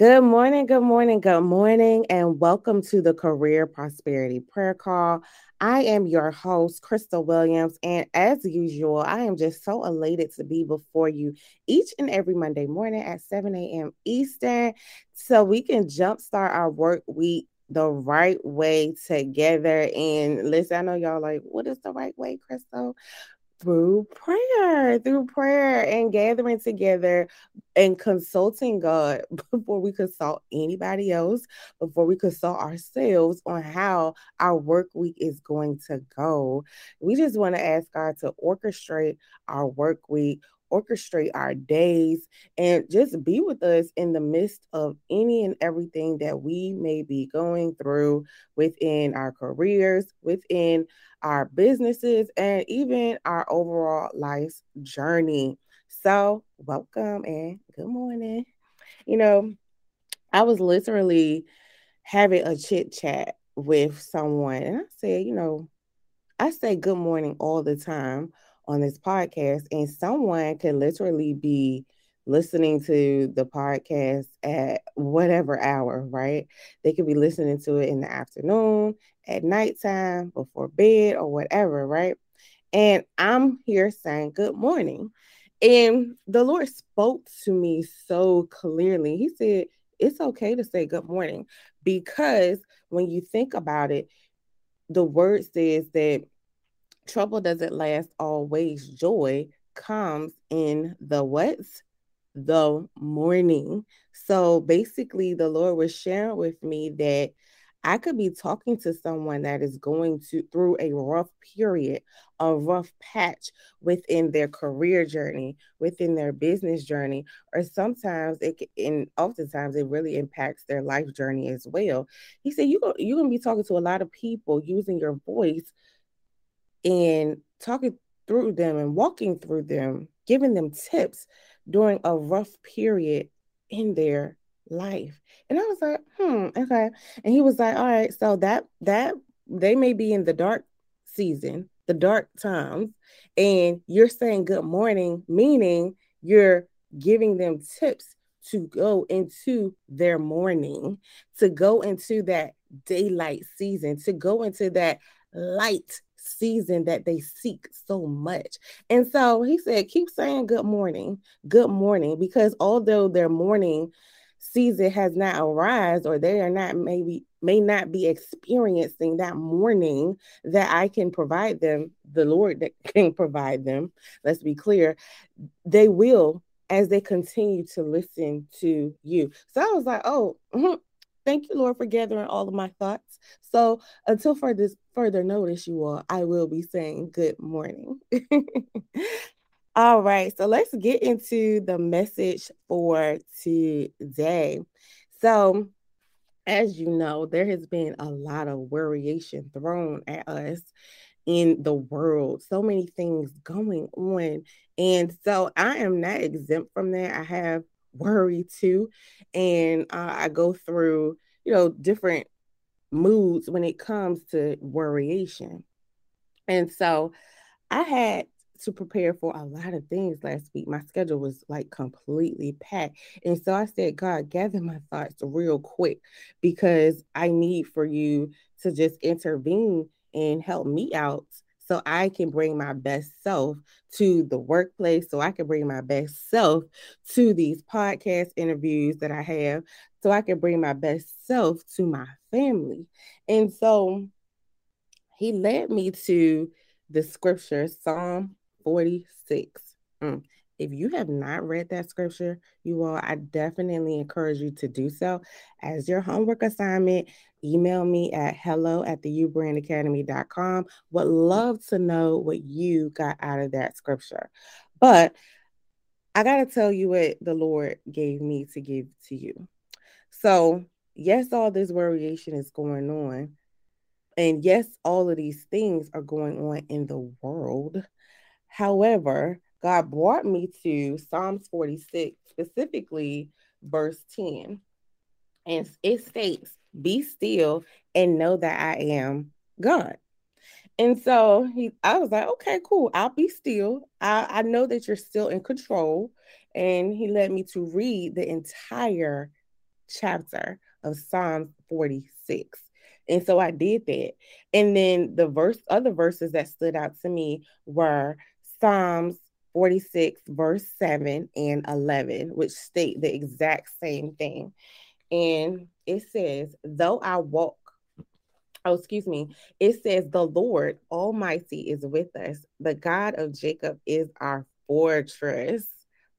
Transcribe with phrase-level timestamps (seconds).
[0.00, 5.20] Good morning, good morning, good morning, and welcome to the Career Prosperity Prayer Call.
[5.60, 10.44] I am your host, Crystal Williams, and as usual, I am just so elated to
[10.44, 11.34] be before you
[11.66, 13.92] each and every Monday morning at 7 a.m.
[14.06, 14.72] Eastern
[15.12, 19.90] so we can jumpstart our work week the right way together.
[19.94, 22.96] And listen, I know y'all like, what is the right way, Crystal?
[23.60, 27.28] Through prayer, through prayer and gathering together
[27.76, 31.42] and consulting God before we consult anybody else,
[31.78, 36.64] before we consult ourselves on how our work week is going to go.
[37.00, 39.16] We just want to ask God to orchestrate
[39.48, 40.40] our work week,
[40.72, 46.18] orchestrate our days and just be with us in the midst of any and everything
[46.18, 48.24] that we may be going through
[48.56, 50.86] within our careers, within
[51.22, 55.58] our businesses, and even our overall life's journey.
[55.88, 58.44] So, welcome and good morning.
[59.06, 59.54] You know,
[60.32, 61.44] I was literally
[62.02, 65.68] having a chit chat with someone, and I said, you know,
[66.38, 68.32] I say good morning all the time
[68.66, 71.84] on this podcast, and someone could literally be
[72.26, 76.46] listening to the podcast at whatever hour, right?
[76.84, 78.94] They could be listening to it in the afternoon,
[79.26, 82.16] at nighttime, before bed, or whatever, right?
[82.72, 85.10] And I'm here saying good morning.
[85.62, 89.16] And the Lord spoke to me so clearly.
[89.16, 89.66] He said,
[89.98, 91.46] It's okay to say good morning
[91.84, 94.08] because when you think about it,
[94.88, 96.24] the word says that
[97.06, 98.88] trouble doesn't last always.
[98.88, 101.58] Joy comes in the what?
[102.46, 103.84] The morning.
[104.12, 107.32] So basically, the Lord was sharing with me that
[107.82, 112.02] I could be talking to someone that is going to through a rough period,
[112.38, 113.50] a rough patch
[113.80, 117.24] within their career journey, within their business journey,
[117.54, 122.06] or sometimes it and oftentimes it really impacts their life journey as well.
[122.42, 125.72] He said you you're gonna be talking to a lot of people using your voice
[126.84, 127.96] and talking
[128.26, 131.26] through them and walking through them, giving them tips
[131.70, 133.28] during a rough period
[133.68, 134.36] in their
[134.68, 135.20] life.
[135.48, 136.90] And I was like, hmm, okay.
[137.24, 139.14] And he was like, all right, so that that
[139.46, 140.64] they may be in the dark
[141.06, 142.90] season, the dark times,
[143.36, 146.66] and you're saying good morning, meaning you're
[146.98, 148.14] giving them tips
[148.50, 150.98] to go into their morning,
[151.38, 152.52] to go into that
[152.86, 154.98] daylight season, to go into that
[155.32, 158.58] light season that they seek so much.
[158.88, 163.92] And so he said, keep saying good morning, good morning, because although their morning
[164.38, 170.16] season has not arrived or they are not maybe may not be experiencing that morning
[170.44, 173.92] that I can provide them, the Lord that can provide them,
[174.24, 174.96] let's be clear,
[175.64, 179.32] they will as they continue to listen to you.
[179.52, 180.74] So I was like, oh, mm-hmm.
[181.26, 183.18] Thank you, Lord, for gathering all of my thoughts.
[183.52, 188.00] So until further further notice, you all, I will be saying good morning.
[189.76, 194.60] all right, so let's get into the message for today.
[195.20, 195.68] So,
[196.46, 200.60] as you know, there has been a lot of worryation thrown at us
[201.26, 204.42] in the world, so many things going on.
[204.78, 207.14] And so I am not exempt from that.
[207.14, 207.62] I have
[207.92, 208.90] worry too.
[209.34, 212.26] And uh, I go through, you know, different
[212.90, 215.62] moods when it comes to worryation.
[216.48, 217.12] And so
[217.70, 218.26] I had
[218.62, 220.68] to prepare for a lot of things last week.
[220.68, 222.98] My schedule was like completely packed.
[223.24, 226.00] And so I said, God, gather my thoughts real quick
[226.40, 228.32] because I need for you
[228.62, 231.24] to just intervene and help me out
[231.66, 233.56] so I can bring my best self
[233.92, 236.64] to the workplace, so I can bring my best self
[237.10, 239.62] to these podcast interviews that I have,
[240.02, 242.86] so I can bring my best self to my family.
[243.28, 244.08] And so
[245.18, 246.50] he led me to
[246.88, 249.60] the scripture, Psalm 46.
[250.02, 250.22] Mm.
[250.58, 254.90] If you have not read that scripture, you all, I definitely encourage you to do
[254.90, 255.22] so
[255.62, 257.08] as your homework assignment
[257.42, 260.66] email me at hello at the youbrandacademy.com.
[260.90, 264.28] Would love to know what you got out of that scripture.
[264.78, 265.14] But
[266.14, 269.48] I got to tell you what the Lord gave me to give to you.
[270.10, 270.64] So,
[271.00, 273.32] yes, all this worryation is going on.
[274.16, 277.82] And yes, all of these things are going on in the world.
[278.48, 283.30] However, God brought me to Psalms 46, specifically
[283.62, 284.60] verse 10.
[285.46, 287.64] And it states, Be still
[287.94, 289.96] and know that I am God.
[290.78, 292.90] And so he, I was like, okay, cool.
[292.92, 293.88] I'll be still.
[294.00, 296.10] I, I know that you're still in control.
[296.54, 299.30] And he led me to read the entire
[299.88, 302.58] chapter of Psalms 46.
[303.08, 304.12] And so I did that.
[304.52, 308.16] And then the verse, other verses that stood out to me were
[308.60, 309.16] Psalms
[309.52, 314.52] 46, verse 7 and 11, which state the exact same thing.
[315.10, 317.56] And it says, Though I walk
[318.64, 322.38] oh, excuse me, it says, The Lord Almighty is with us.
[322.60, 325.66] The God of Jacob is our fortress.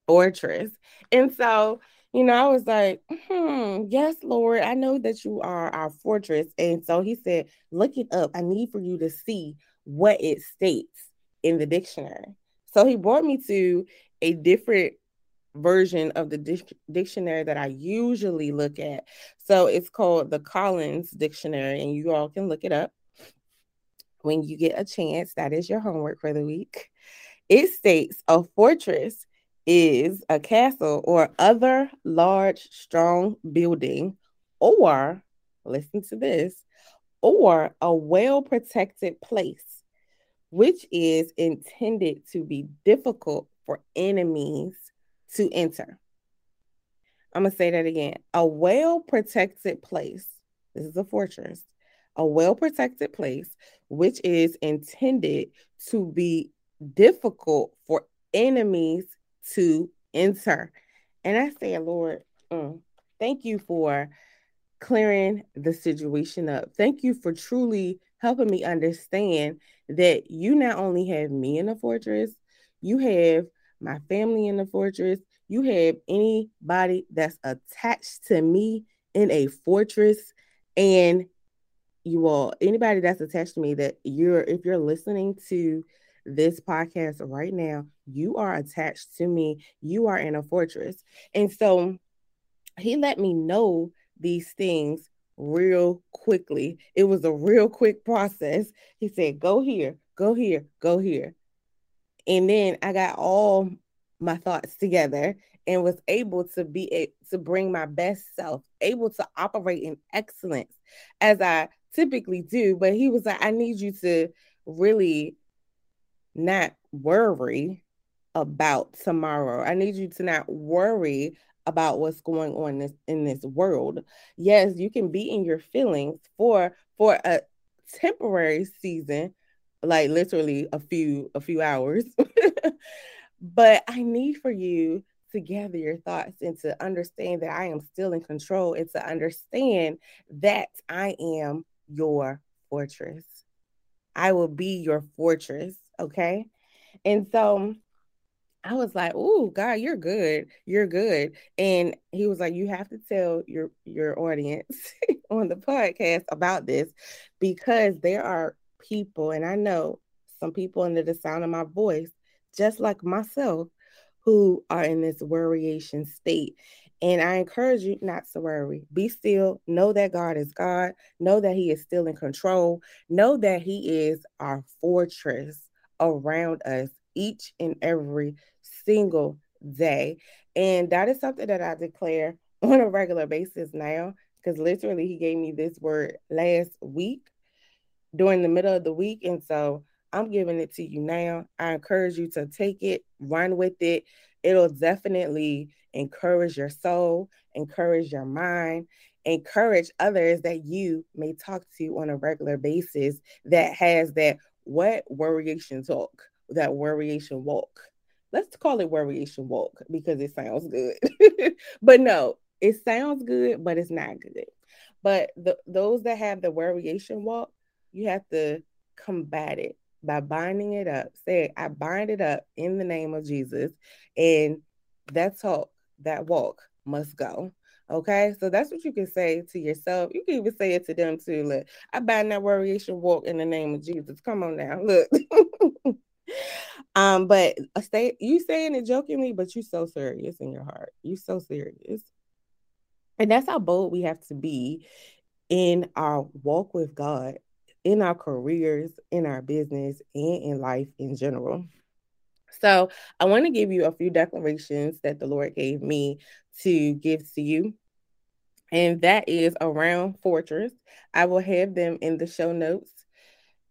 [0.08, 0.72] Fortress.
[1.12, 1.80] And so,
[2.14, 6.48] you know, I was like, hmm, yes, Lord, I know that you are our fortress.
[6.58, 8.32] And so he said, Look it up.
[8.36, 9.56] I need for you to see
[9.86, 11.06] what it states
[11.42, 12.36] in the dictionary.
[12.74, 13.86] So he brought me to
[14.22, 14.94] a different
[15.56, 19.06] version of the dic- dictionary that I usually look at.
[19.46, 22.92] So it's called the Collins Dictionary, and you all can look it up
[24.22, 25.34] when you get a chance.
[25.36, 26.90] That is your homework for the week.
[27.50, 29.26] It states a fortress
[29.74, 34.18] is a castle or other large, strong building,
[34.60, 35.24] or
[35.64, 36.54] listen to this,
[37.22, 39.64] or a well protected place,
[40.50, 44.76] which is intended to be difficult for enemies
[45.36, 45.98] to enter.
[47.34, 48.16] I'm going to say that again.
[48.34, 50.28] A well protected place,
[50.76, 51.64] this is a fortress,
[52.18, 53.56] a well protected place,
[53.88, 55.52] which is intended
[55.88, 56.50] to be
[56.94, 59.06] difficult for enemies
[59.54, 60.72] to enter.
[61.24, 62.80] And I say, Lord, mm,
[63.20, 64.10] thank you for
[64.80, 66.74] clearing the situation up.
[66.76, 69.60] Thank you for truly helping me understand
[69.90, 72.32] that you not only have me in the fortress,
[72.82, 73.46] you have
[73.80, 80.34] my family in the fortress, you have anybody that's attached to me in a fortress,
[80.78, 81.26] and
[82.04, 85.84] you all, anybody that's attached to me that you're, if you're listening to
[86.26, 89.64] this podcast right now, you are attached to me.
[89.82, 91.04] You are in a fortress.
[91.34, 91.98] And so
[92.80, 96.78] he let me know these things real quickly.
[96.96, 98.72] It was a real quick process.
[98.98, 101.36] He said, Go here, go here, go here.
[102.28, 103.70] And then I got all
[104.20, 105.38] my thoughts together
[105.68, 109.98] and was able to be a, to bring my best self, able to operate in
[110.14, 110.74] excellence
[111.20, 112.76] as I typically do.
[112.76, 114.30] But he was like, I need you to
[114.66, 115.36] really
[116.36, 117.84] not worry
[118.36, 119.64] about tomorrow.
[119.64, 124.04] I need you to not worry about what's going on this, in this world.
[124.38, 127.42] Yes, you can be in your feelings for for a
[127.94, 129.34] temporary season,
[129.84, 132.06] like literally a few a few hours.
[133.42, 137.82] but I need for you to gather your thoughts and to understand that I am
[137.82, 139.98] still in control and to understand
[140.42, 143.24] that I am your fortress.
[144.16, 145.76] I will be your fortress.
[146.02, 146.46] Okay.
[147.06, 147.76] And so
[148.64, 150.48] I was like, "Oh, God, you're good.
[150.66, 154.94] You're good." And he was like, "You have to tell your your audience
[155.32, 156.92] on the podcast about this
[157.40, 160.00] because there are people, and I know
[160.40, 162.12] some people under the sound of my voice,
[162.56, 163.68] just like myself,
[164.22, 166.56] who are in this worryation state.
[167.02, 168.84] And I encourage you not to worry.
[168.94, 169.60] Be still.
[169.66, 170.92] Know that God is God.
[171.20, 172.82] Know that He is still in control.
[173.10, 175.60] Know that He is our fortress
[176.02, 178.36] around us each and every
[178.86, 179.38] single
[179.76, 180.18] day.
[180.56, 185.18] And that is something that I declare on a regular basis now, because literally He
[185.18, 187.22] gave me this word last week
[188.16, 189.20] during the middle of the week.
[189.24, 191.46] And so I'm giving it to you now.
[191.58, 194.04] I encourage you to take it, run with it.
[194.44, 198.88] It'll definitely encourage your soul, encourage your mind,
[199.26, 205.04] encourage others that you may talk to on a regular basis that has that what
[205.12, 207.80] worryation talk, that worryation walk.
[208.34, 211.54] Let's call it worryation walk because it sounds good.
[211.82, 214.46] but no, it sounds good, but it's not good.
[215.04, 217.52] But the, those that have the worryation walk,
[217.92, 218.64] you have to
[218.96, 221.08] combat it by binding it up.
[221.26, 223.72] Say, I bind it up in the name of Jesus.
[224.16, 224.62] And
[225.12, 225.70] that talk,
[226.04, 227.52] that walk must go.
[227.92, 230.12] Okay, so that's what you can say to yourself.
[230.14, 231.44] You can even say it to them too.
[231.44, 234.22] Look, I bind that worryation walk in the name of Jesus.
[234.22, 235.10] Come on now, look.
[236.96, 240.92] Um, but stay you saying it jokingly, but you so serious in your heart.
[241.04, 242.02] You're so serious.
[243.18, 244.88] And that's how bold we have to be
[245.50, 247.38] in our walk with God,
[247.84, 251.66] in our careers, in our business, and in life in general.
[252.60, 256.20] So, I want to give you a few declarations that the Lord gave me
[256.62, 257.74] to give to you.
[258.72, 260.72] And that is around Fortress.
[261.14, 262.92] I will have them in the show notes,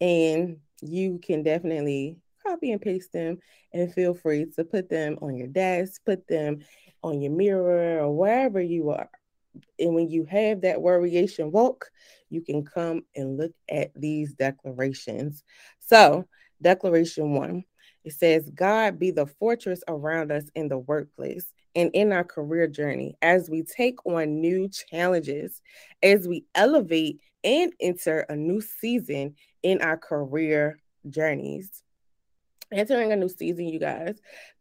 [0.00, 3.38] and you can definitely copy and paste them
[3.72, 6.58] and feel free to put them on your desk, put them
[7.02, 9.10] on your mirror or wherever you are.
[9.78, 11.90] And when you have that worryation walk,
[12.28, 15.42] you can come and look at these declarations.
[15.80, 16.26] So,
[16.62, 17.64] declaration one
[18.04, 22.66] it says, God be the fortress around us in the workplace and in our career
[22.66, 25.60] journey as we take on new challenges,
[26.02, 31.82] as we elevate and enter a new season in our career journeys.
[32.72, 34.20] Entering a new season, you guys,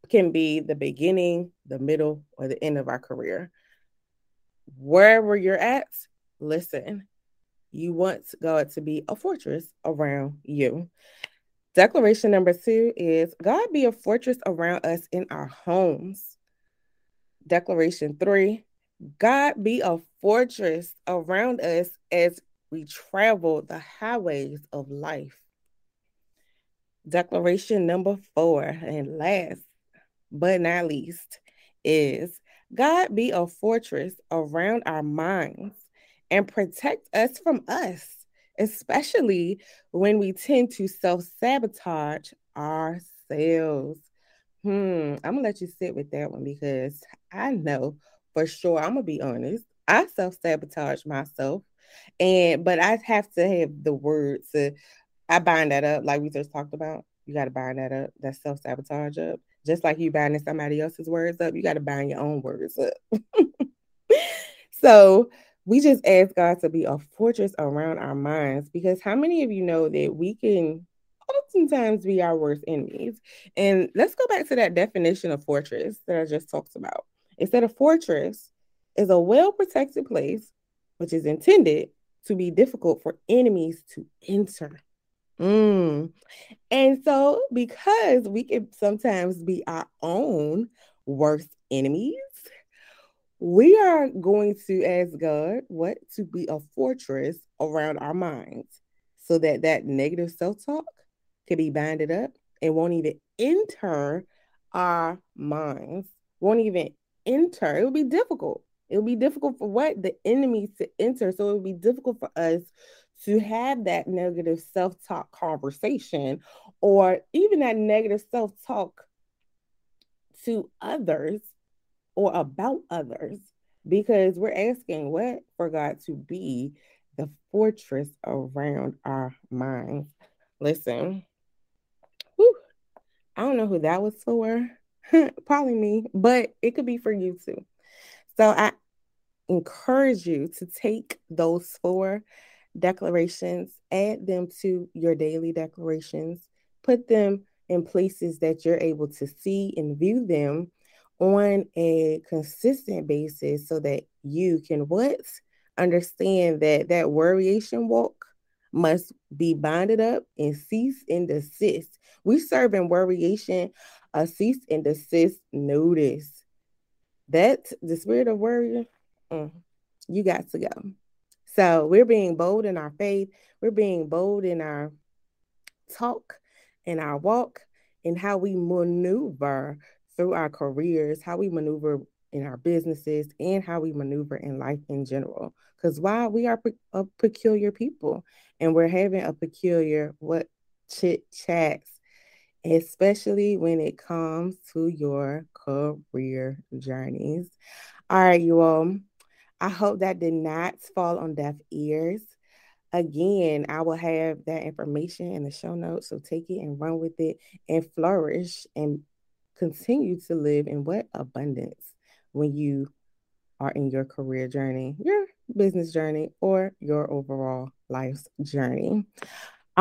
[0.09, 3.51] can be the beginning, the middle, or the end of our career.
[4.77, 5.87] Wherever you're at,
[6.39, 7.07] listen,
[7.71, 10.89] you want God to be a fortress around you.
[11.75, 16.37] Declaration number two is God be a fortress around us in our homes.
[17.49, 18.63] Declaration three,
[19.17, 22.39] God be a fortress around us as
[22.71, 25.41] we travel the highways of life.
[27.07, 29.61] Declaration number four, and last
[30.31, 31.39] but not least,
[31.83, 32.39] is
[32.75, 35.75] God be a fortress around our minds
[36.29, 38.07] and protect us from us,
[38.59, 44.01] especially when we tend to self sabotage ourselves.
[44.61, 47.97] Hmm, I'm gonna let you sit with that one because I know
[48.33, 51.63] for sure, I'm gonna be honest, I self sabotage myself.
[52.19, 54.73] And but I have to have the words to
[55.29, 57.05] I bind that up, like we just talked about.
[57.25, 59.39] You got to bind that up, that self sabotage up.
[59.65, 62.77] Just like you binding somebody else's words up, you got to bind your own words
[62.79, 63.21] up.
[64.71, 65.29] so
[65.65, 69.51] we just ask God to be a fortress around our minds because how many of
[69.51, 70.87] you know that we can
[71.29, 73.21] oftentimes be our worst enemies?
[73.55, 77.05] And let's go back to that definition of fortress that I just talked about.
[77.39, 78.51] Instead of fortress
[78.95, 80.51] is a well protected place
[80.97, 81.89] which is intended
[82.25, 84.77] to be difficult for enemies to enter.
[85.39, 86.11] Mm.
[86.69, 90.69] And so, because we can sometimes be our own
[91.05, 92.15] worst enemies,
[93.39, 98.81] we are going to ask God what to be a fortress around our minds
[99.23, 100.83] so that that negative self-talk
[101.47, 102.31] can be banded up
[102.61, 104.25] and won't even enter
[104.73, 106.89] our minds won't even
[107.29, 107.77] enter.
[107.77, 108.63] It would be difficult.
[108.89, 110.01] It would be difficult for what?
[110.01, 111.31] The enemy to enter.
[111.31, 112.61] So it would be difficult for us
[113.25, 116.41] to have that negative self talk conversation
[116.81, 119.03] or even that negative self talk
[120.45, 121.41] to others
[122.15, 123.39] or about others
[123.87, 125.39] because we're asking what?
[125.57, 126.73] For God to be
[127.17, 130.09] the fortress around our minds.
[130.59, 131.23] Listen,
[132.35, 132.55] whew,
[133.35, 134.69] I don't know who that was for,
[135.45, 137.65] probably me, but it could be for you too.
[138.37, 138.71] So I
[139.47, 142.23] encourage you to take those four
[142.77, 146.47] declarations, add them to your daily declarations,
[146.83, 150.71] put them in places that you're able to see and view them
[151.19, 155.21] on a consistent basis so that you can what
[155.77, 158.25] understand that that worryation walk
[158.71, 161.97] must be binded up and cease and desist.
[162.23, 163.71] We serve in worryation
[164.13, 166.43] a cease and desist notice.
[167.29, 168.87] That the spirit of worry,
[169.31, 169.51] mm,
[170.07, 170.69] you got to go.
[171.55, 173.29] So we're being bold in our faith.
[173.61, 174.91] We're being bold in our
[175.95, 176.35] talk,
[176.85, 177.61] in our walk,
[178.03, 179.77] in how we maneuver
[180.15, 181.99] through our careers, how we maneuver
[182.31, 185.53] in our businesses, and how we maneuver in life in general.
[185.75, 186.61] Because why we are
[186.93, 188.23] a peculiar people
[188.59, 190.47] and we're having a peculiar what
[190.89, 191.98] chit chats,
[192.65, 197.49] especially when it comes to your career journeys.
[198.09, 198.97] All right, you all.
[199.61, 202.21] I hope that did not fall on deaf ears.
[202.91, 206.09] Again, I will have that information in the show notes.
[206.09, 207.37] So take it and run with it
[207.67, 209.01] and flourish and
[209.57, 211.93] continue to live in what abundance
[212.31, 212.87] when you
[213.59, 215.25] are in your career journey, your
[215.55, 219.05] business journey, or your overall life's journey.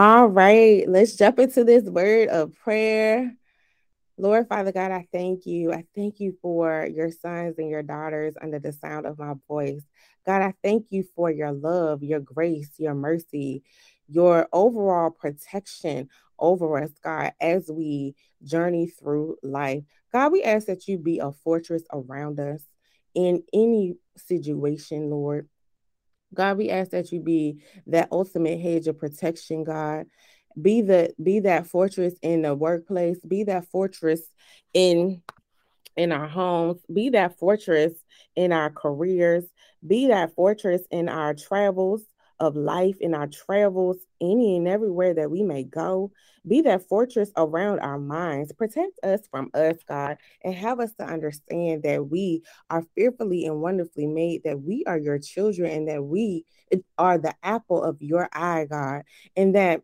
[0.01, 3.35] All right, let's jump into this word of prayer.
[4.17, 5.73] Lord Father God, I thank you.
[5.73, 9.83] I thank you for your sons and your daughters under the sound of my voice.
[10.25, 13.65] God, I thank you for your love, your grace, your mercy,
[14.07, 18.15] your overall protection over us, God, as we
[18.45, 19.83] journey through life.
[20.13, 22.63] God, we ask that you be a fortress around us
[23.17, 25.49] in any situation, Lord.
[26.35, 30.07] God, we ask that you be that ultimate hedge of protection, God,
[30.61, 33.19] be the be that fortress in the workplace.
[33.21, 34.21] Be that fortress
[34.75, 35.23] in
[35.97, 36.81] in our homes.
[36.93, 37.93] Be that fortress
[38.37, 39.45] in our careers.
[39.87, 42.03] Be that fortress in our travels
[42.41, 46.13] of life in our travels any and everywhere that we may go
[46.49, 51.05] be that fortress around our minds protect us from us god and have us to
[51.05, 56.03] understand that we are fearfully and wonderfully made that we are your children and that
[56.03, 56.45] we
[56.97, 59.03] are the apple of your eye god
[59.37, 59.83] and that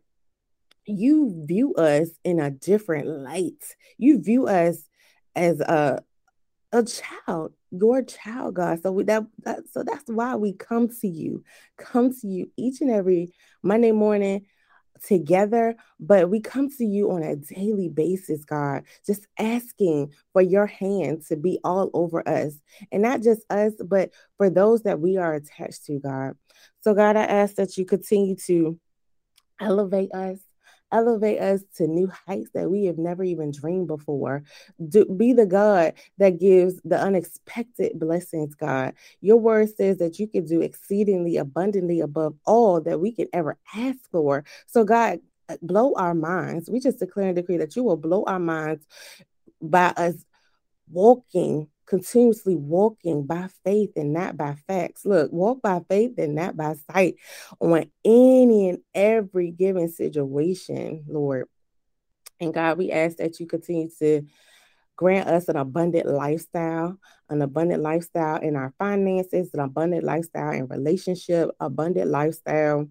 [0.85, 3.63] you view us in a different light.
[3.97, 4.77] You view us
[5.35, 6.03] as a
[6.71, 8.81] a child, your child, God.
[8.81, 11.43] So we, that, that so that's why we come to you,
[11.77, 14.45] come to you each and every Monday morning
[15.05, 20.65] together, but we come to you on a daily basis, God, just asking for your
[20.65, 22.53] hand to be all over us
[22.91, 26.33] and not just us, but for those that we are attached to, God.
[26.81, 28.79] So, God, I ask that you continue to
[29.59, 30.39] elevate us,
[30.95, 34.43] elevate us to new heights that we have never even dreamed before.
[34.87, 38.93] Do, be the God that gives the unexpected blessings, God.
[39.19, 43.57] Your word says that you can do exceedingly abundantly above all that we can ever
[43.75, 44.45] ask for.
[44.67, 45.19] So, God,
[45.61, 46.69] blow our minds.
[46.69, 48.85] We just declare and decree that you will blow our minds
[49.61, 50.15] by us
[50.89, 55.05] walking continuously walking by faith and not by facts.
[55.05, 57.15] Look, walk by faith and not by sight
[57.59, 61.47] on any and every given situation, Lord.
[62.39, 64.23] And God, we ask that you continue to
[64.95, 66.97] grant us an abundant lifestyle,
[67.29, 72.87] an abundant lifestyle in our finances, an abundant lifestyle in relationship, abundant lifestyle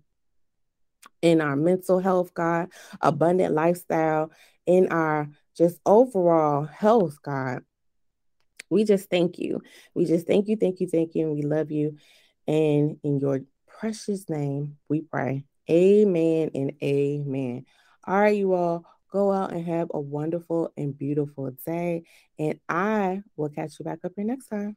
[1.20, 2.68] in our mental health, God,
[3.00, 4.30] abundant lifestyle
[4.66, 7.62] in our just overall health, God
[8.70, 9.60] we just thank you.
[9.94, 11.96] We just thank you, thank you, thank you, and we love you.
[12.46, 15.44] And in your precious name, we pray.
[15.70, 17.64] Amen and amen.
[18.06, 22.02] All right, you all go out and have a wonderful and beautiful day.
[22.38, 24.76] And I will catch you back up here next time.